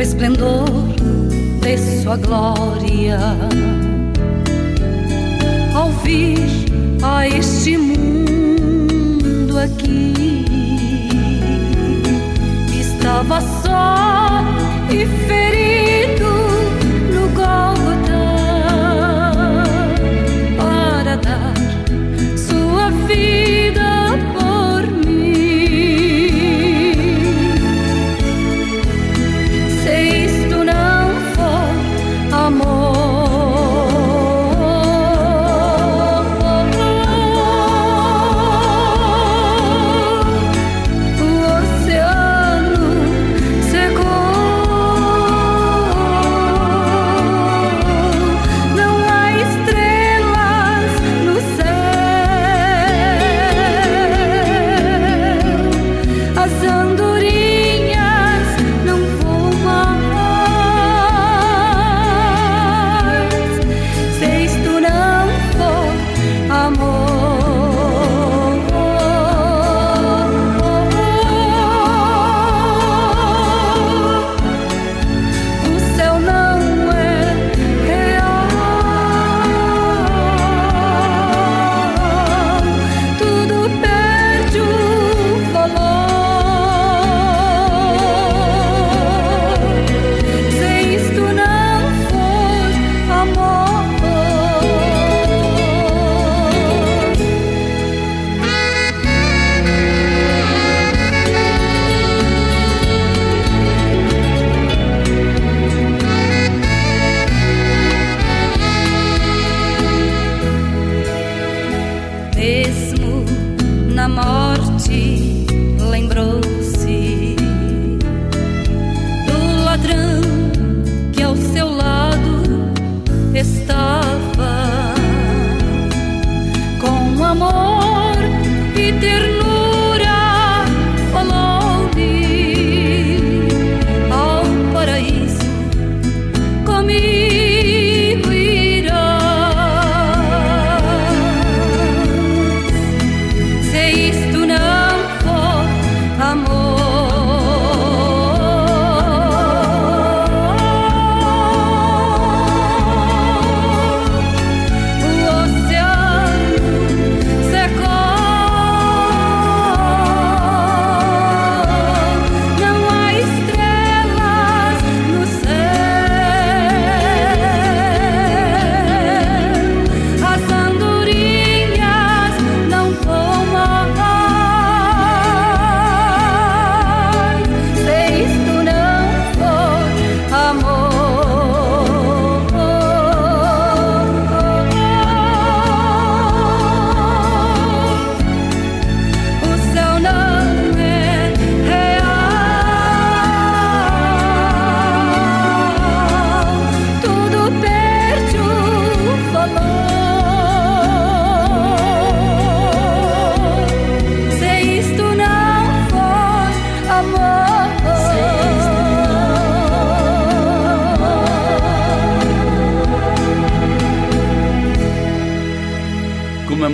[0.00, 0.64] o esplendor
[1.60, 3.18] de sua glória.
[5.74, 6.38] Ao vir
[7.02, 10.46] a este mundo aqui,
[12.80, 14.19] estava só.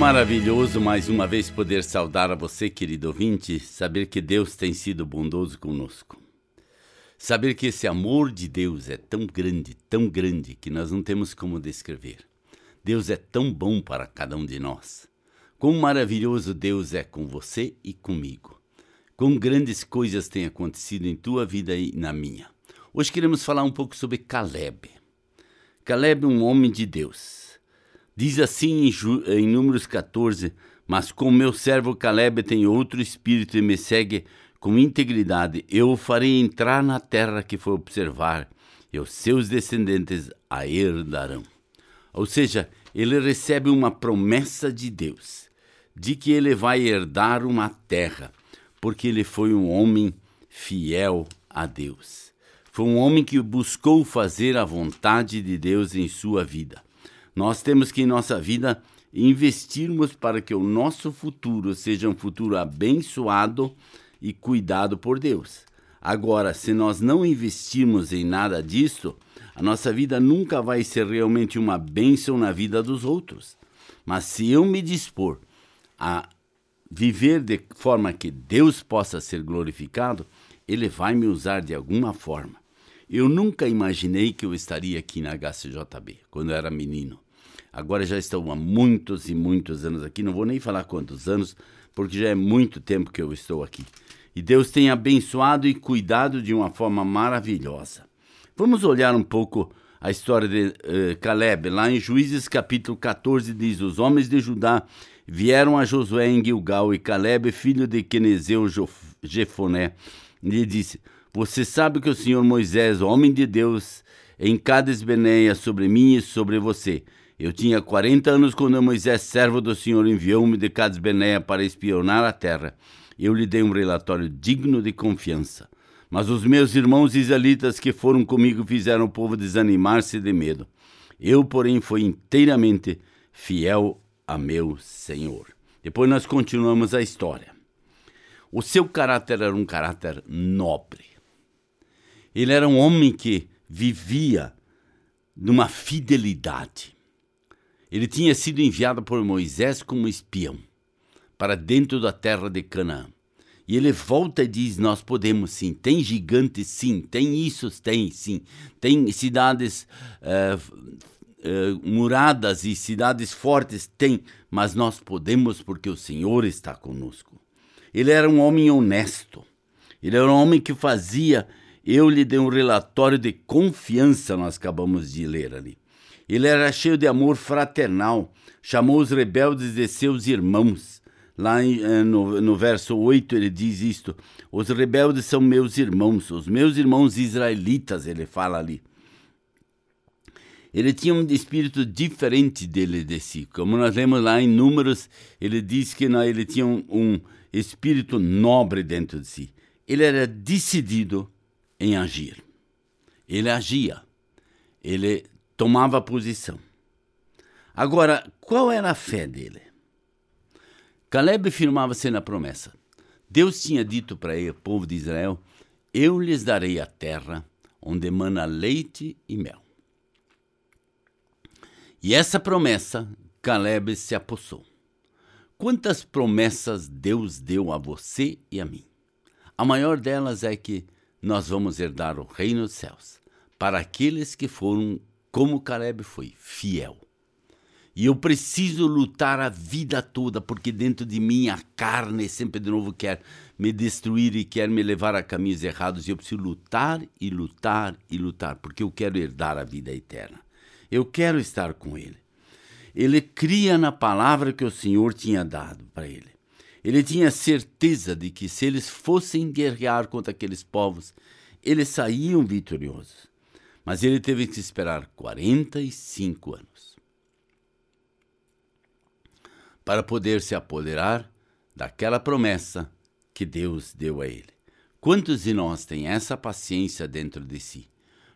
[0.06, 5.04] Maravilhoso mais uma vez poder saudar a você, querido ouvinte, saber que Deus tem sido
[5.04, 6.16] bondoso conosco.
[7.18, 11.34] Saber que esse amor de Deus é tão grande, tão grande, que nós não temos
[11.34, 12.18] como descrever.
[12.84, 15.08] Deus é tão bom para cada um de nós.
[15.58, 18.62] Quão maravilhoso Deus é com você e comigo.
[19.16, 22.48] Quão grandes coisas têm acontecido em tua vida e na minha.
[22.94, 24.88] Hoje queremos falar um pouco sobre Caleb.
[25.84, 27.45] Caleb, um homem de Deus
[28.16, 28.92] Diz assim em,
[29.30, 30.54] em Números 14:
[30.88, 34.24] Mas com meu servo Caleb tem outro espírito e me segue
[34.58, 38.48] com integridade, eu o farei entrar na terra que foi observar,
[38.92, 41.42] e os seus descendentes a herdarão.
[42.12, 45.50] Ou seja, ele recebe uma promessa de Deus,
[45.94, 48.32] de que ele vai herdar uma terra,
[48.80, 50.14] porque ele foi um homem
[50.48, 52.32] fiel a Deus.
[52.72, 56.85] Foi um homem que buscou fazer a vontade de Deus em sua vida.
[57.36, 62.56] Nós temos que, em nossa vida, investirmos para que o nosso futuro seja um futuro
[62.56, 63.74] abençoado
[64.22, 65.66] e cuidado por Deus.
[66.00, 69.14] Agora, se nós não investirmos em nada disso,
[69.54, 73.58] a nossa vida nunca vai ser realmente uma bênção na vida dos outros.
[74.04, 75.38] Mas se eu me dispor
[75.98, 76.28] a
[76.90, 80.26] viver de forma que Deus possa ser glorificado,
[80.66, 82.56] Ele vai me usar de alguma forma.
[83.10, 87.25] Eu nunca imaginei que eu estaria aqui na HCJB, quando eu era menino.
[87.76, 91.54] Agora já estou há muitos e muitos anos aqui, não vou nem falar quantos anos,
[91.94, 93.84] porque já é muito tempo que eu estou aqui.
[94.34, 98.06] E Deus tem abençoado e cuidado de uma forma maravilhosa.
[98.56, 99.70] Vamos olhar um pouco
[100.00, 101.68] a história de uh, Caleb.
[101.68, 104.82] Lá em Juízes capítulo 14 diz: Os homens de Judá
[105.26, 108.66] vieram a Josué em Gilgal e Caleb, filho de Quenezeu
[109.22, 109.92] Jefoné,
[110.42, 110.98] lhe disse:
[111.30, 114.02] Você sabe que o Senhor Moisés, homem de Deus,
[114.38, 115.04] em Cades
[115.60, 117.04] sobre mim e sobre você.
[117.38, 122.24] Eu tinha 40 anos quando Moisés, servo do Senhor, enviou-me de Cades Beneia para espionar
[122.24, 122.74] a terra.
[123.18, 125.68] Eu lhe dei um relatório digno de confiança.
[126.08, 130.66] Mas os meus irmãos israelitas que foram comigo fizeram o povo desanimar-se de medo.
[131.20, 132.98] Eu, porém, fui inteiramente
[133.32, 135.48] fiel a meu Senhor.
[135.82, 137.54] Depois nós continuamos a história.
[138.50, 141.04] O seu caráter era um caráter nobre.
[142.34, 144.54] Ele era um homem que vivia
[145.36, 146.95] numa fidelidade.
[147.96, 150.58] Ele tinha sido enviado por Moisés como espião
[151.38, 153.06] para dentro da terra de Canaã.
[153.66, 158.42] E ele volta e diz: Nós podemos sim, tem gigantes sim, tem isso, tem sim,
[158.78, 159.88] tem cidades
[160.20, 164.20] uh, muradas e cidades fortes, tem,
[164.50, 167.40] mas nós podemos porque o Senhor está conosco.
[167.94, 169.42] Ele era um homem honesto,
[170.02, 171.48] ele era um homem que fazia.
[171.82, 175.78] Eu lhe dei um relatório de confiança, nós acabamos de ler ali.
[176.28, 180.96] Ele era cheio de amor fraternal, chamou os rebeldes de seus irmãos
[181.38, 184.16] Lá eh, no, no verso 8 ele diz isto:
[184.50, 188.82] Os rebeldes são meus irmãos, os meus irmãos israelitas, ele fala ali.
[190.72, 193.46] Ele tinha um espírito diferente dele de si.
[193.46, 195.08] Como nós lemos lá em Números,
[195.40, 197.20] ele diz que não, ele tinha um, um
[197.52, 199.50] espírito nobre dentro de si.
[199.88, 201.30] Ele era decidido
[201.80, 202.42] em agir.
[203.26, 204.02] Ele agia.
[204.84, 205.24] Ele
[205.56, 206.58] tomava posição.
[207.74, 209.62] Agora, qual era a fé dele?
[211.10, 212.72] Caleb firmava-se na promessa.
[213.28, 215.38] Deus tinha dito para ele, povo de Israel:
[215.92, 217.44] Eu lhes darei a terra
[217.80, 219.62] onde emana leite e mel.
[222.02, 223.08] E essa promessa
[223.40, 224.64] Caleb se apossou.
[225.56, 228.84] Quantas promessas Deus deu a você e a mim?
[229.56, 230.84] A maior delas é que
[231.22, 233.20] nós vamos herdar o reino dos céus
[233.58, 235.00] para aqueles que foram
[235.36, 236.96] como Caleb foi, fiel.
[237.94, 242.70] E eu preciso lutar a vida toda, porque dentro de mim a carne sempre de
[242.70, 243.20] novo quer
[243.58, 246.08] me destruir e quer me levar a caminhos errados.
[246.08, 250.40] E eu preciso lutar e lutar e lutar, porque eu quero herdar a vida eterna.
[250.90, 252.16] Eu quero estar com Ele.
[252.94, 256.30] Ele cria na palavra que o Senhor tinha dado para ele.
[256.82, 261.12] Ele tinha certeza de que se eles fossem guerrear contra aqueles povos,
[261.62, 263.25] eles saíam vitoriosos.
[263.86, 266.96] Mas ele teve que esperar 45 anos
[269.84, 271.32] para poder se apoderar
[271.74, 272.90] daquela promessa
[273.32, 274.52] que Deus deu a ele.
[275.00, 277.88] Quantos de nós têm essa paciência dentro de si?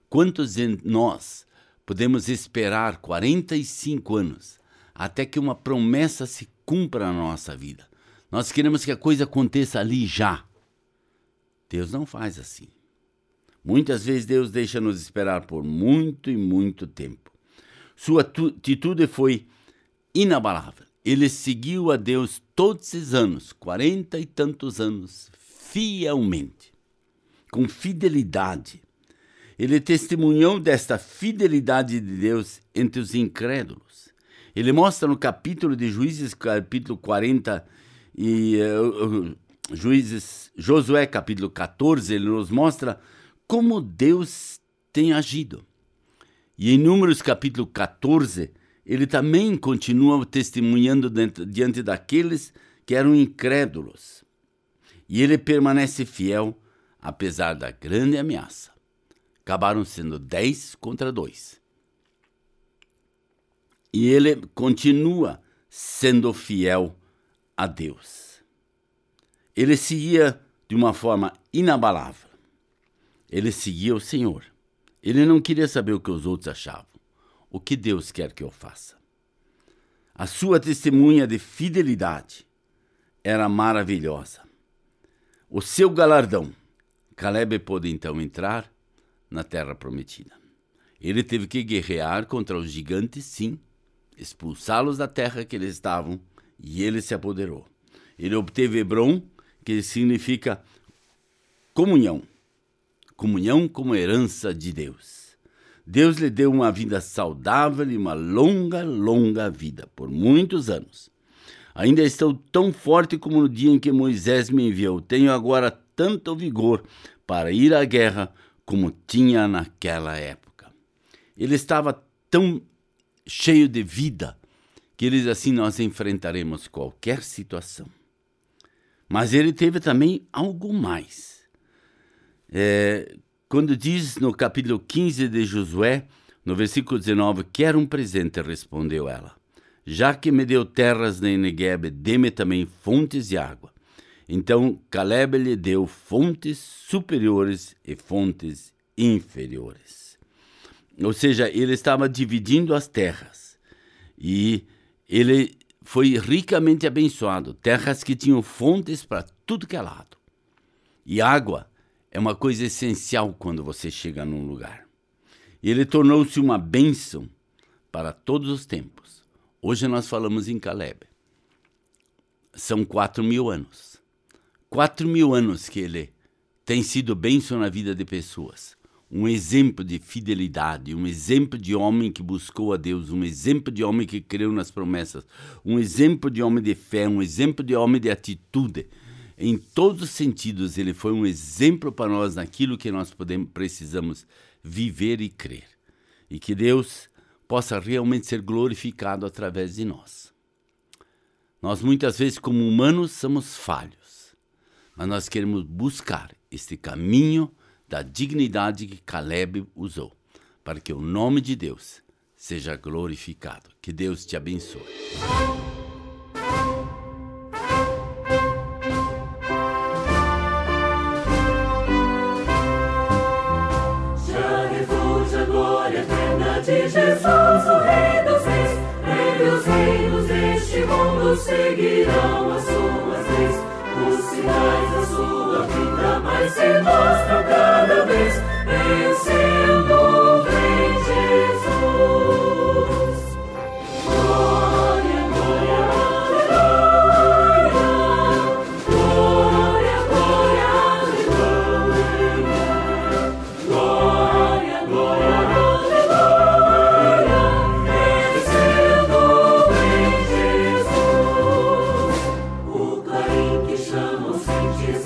[0.09, 1.45] Quantos de nós
[1.85, 4.61] podemos esperar 45 anos
[4.95, 7.89] até que uma promessa se cumpra na nossa vida?
[8.31, 10.45] Nós queremos que a coisa aconteça ali já.
[11.69, 12.69] Deus não faz assim.
[13.65, 17.31] Muitas vezes Deus deixa nos esperar por muito e muito tempo.
[17.95, 19.47] Sua atitude foi
[20.15, 26.73] inabalável ele seguiu a Deus todos esses anos, quarenta e tantos anos, fielmente,
[27.51, 28.83] com fidelidade.
[29.59, 34.11] Ele testemunhou desta fidelidade de Deus entre os incrédulos.
[34.55, 37.65] Ele mostra no capítulo de Juízes, capítulo 40,
[38.17, 39.37] e uh,
[39.73, 43.01] Juízes, Josué, capítulo 14, ele nos mostra
[43.51, 44.61] como Deus
[44.93, 45.67] tem agido.
[46.57, 48.53] E em Números, capítulo 14,
[48.87, 51.11] ele também continua testemunhando
[51.47, 52.55] diante daqueles
[52.87, 54.23] que eram incrédulos.
[55.09, 56.57] E ele permanece fiel,
[57.03, 58.71] apesar da grande ameaça.
[59.41, 61.61] Acabaram sendo dez contra dois.
[63.93, 66.97] E ele continua sendo fiel
[67.57, 68.45] a Deus.
[69.57, 72.30] Ele seguia de uma forma inabalável.
[73.31, 74.45] Ele seguia o Senhor.
[75.01, 76.87] Ele não queria saber o que os outros achavam.
[77.49, 78.97] O que Deus quer que eu faça?
[80.15, 82.47] A sua testemunha de fidelidade
[83.23, 84.43] era maravilhosa.
[85.49, 86.53] O seu galardão,
[87.17, 88.71] Caleb pôde então entrar
[89.31, 90.35] na terra prometida.
[91.01, 93.59] Ele teve que guerrear contra os gigantes, sim,
[94.19, 96.21] expulsá-los da terra que eles estavam,
[96.59, 97.67] e ele se apoderou.
[98.19, 99.23] Ele obteve Hebron,
[99.65, 100.63] que significa
[101.73, 102.23] comunhão.
[103.21, 105.37] Comunhão como herança de Deus.
[105.87, 111.11] Deus lhe deu uma vida saudável e uma longa, longa vida, por muitos anos.
[111.75, 115.03] Ainda estou tão forte como no dia em que Moisés me enviou.
[115.03, 116.83] Tenho agora tanto vigor
[117.27, 118.33] para ir à guerra
[118.65, 120.73] como tinha naquela época.
[121.37, 122.63] Ele estava tão
[123.27, 124.35] cheio de vida
[124.97, 127.87] que ele diz assim: Nós enfrentaremos qualquer situação.
[129.07, 131.40] Mas ele teve também algo mais.
[132.53, 133.17] É,
[133.49, 136.07] quando diz no capítulo 15 de Josué,
[136.45, 139.37] no versículo 19, quer um presente, respondeu ela.
[139.87, 143.73] Já que me deu terras na Negueb, dê-me também fontes de água.
[144.29, 150.19] Então Caleb lhe deu fontes superiores e fontes inferiores.
[151.03, 153.59] Ou seja, ele estava dividindo as terras.
[154.19, 154.65] E
[155.09, 160.17] ele foi ricamente abençoado, terras que tinham fontes para tudo que é lado.
[161.07, 161.70] E água
[162.11, 164.87] é uma coisa essencial quando você chega num lugar.
[165.63, 167.29] E ele tornou-se uma bênção
[167.93, 169.23] para todos os tempos.
[169.63, 171.01] Hoje nós falamos em Caleb.
[172.55, 173.99] São quatro mil anos.
[174.69, 176.13] Quatro mil anos que ele
[176.65, 178.77] tem sido bênção na vida de pessoas.
[179.11, 183.83] Um exemplo de fidelidade, um exemplo de homem que buscou a Deus, um exemplo de
[183.83, 185.27] homem que creu nas promessas,
[185.65, 188.87] um exemplo de homem de fé, um exemplo de homem de atitude.
[189.43, 194.27] Em todos os sentidos, ele foi um exemplo para nós naquilo que nós podemos, precisamos
[194.63, 195.65] viver e crer.
[196.29, 197.09] E que Deus
[197.49, 200.31] possa realmente ser glorificado através de nós.
[201.63, 204.37] Nós muitas vezes, como humanos, somos falhos,
[204.95, 207.51] mas nós queremos buscar este caminho
[207.89, 210.15] da dignidade que Caleb usou,
[210.63, 212.03] para que o nome de Deus
[212.37, 213.71] seja glorificado.
[213.81, 214.85] Que Deus te abençoe.
[231.41, 233.57] Seguirão as suas leis.
[234.09, 237.40] Os sinais da sua vida mais se vez.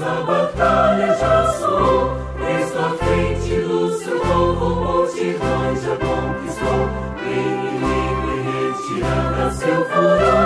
[0.07, 6.89] a batalha já soou, Cristo à frente do seu povo multidões já conquistou,
[7.25, 10.44] inimigo e retirada seu furor.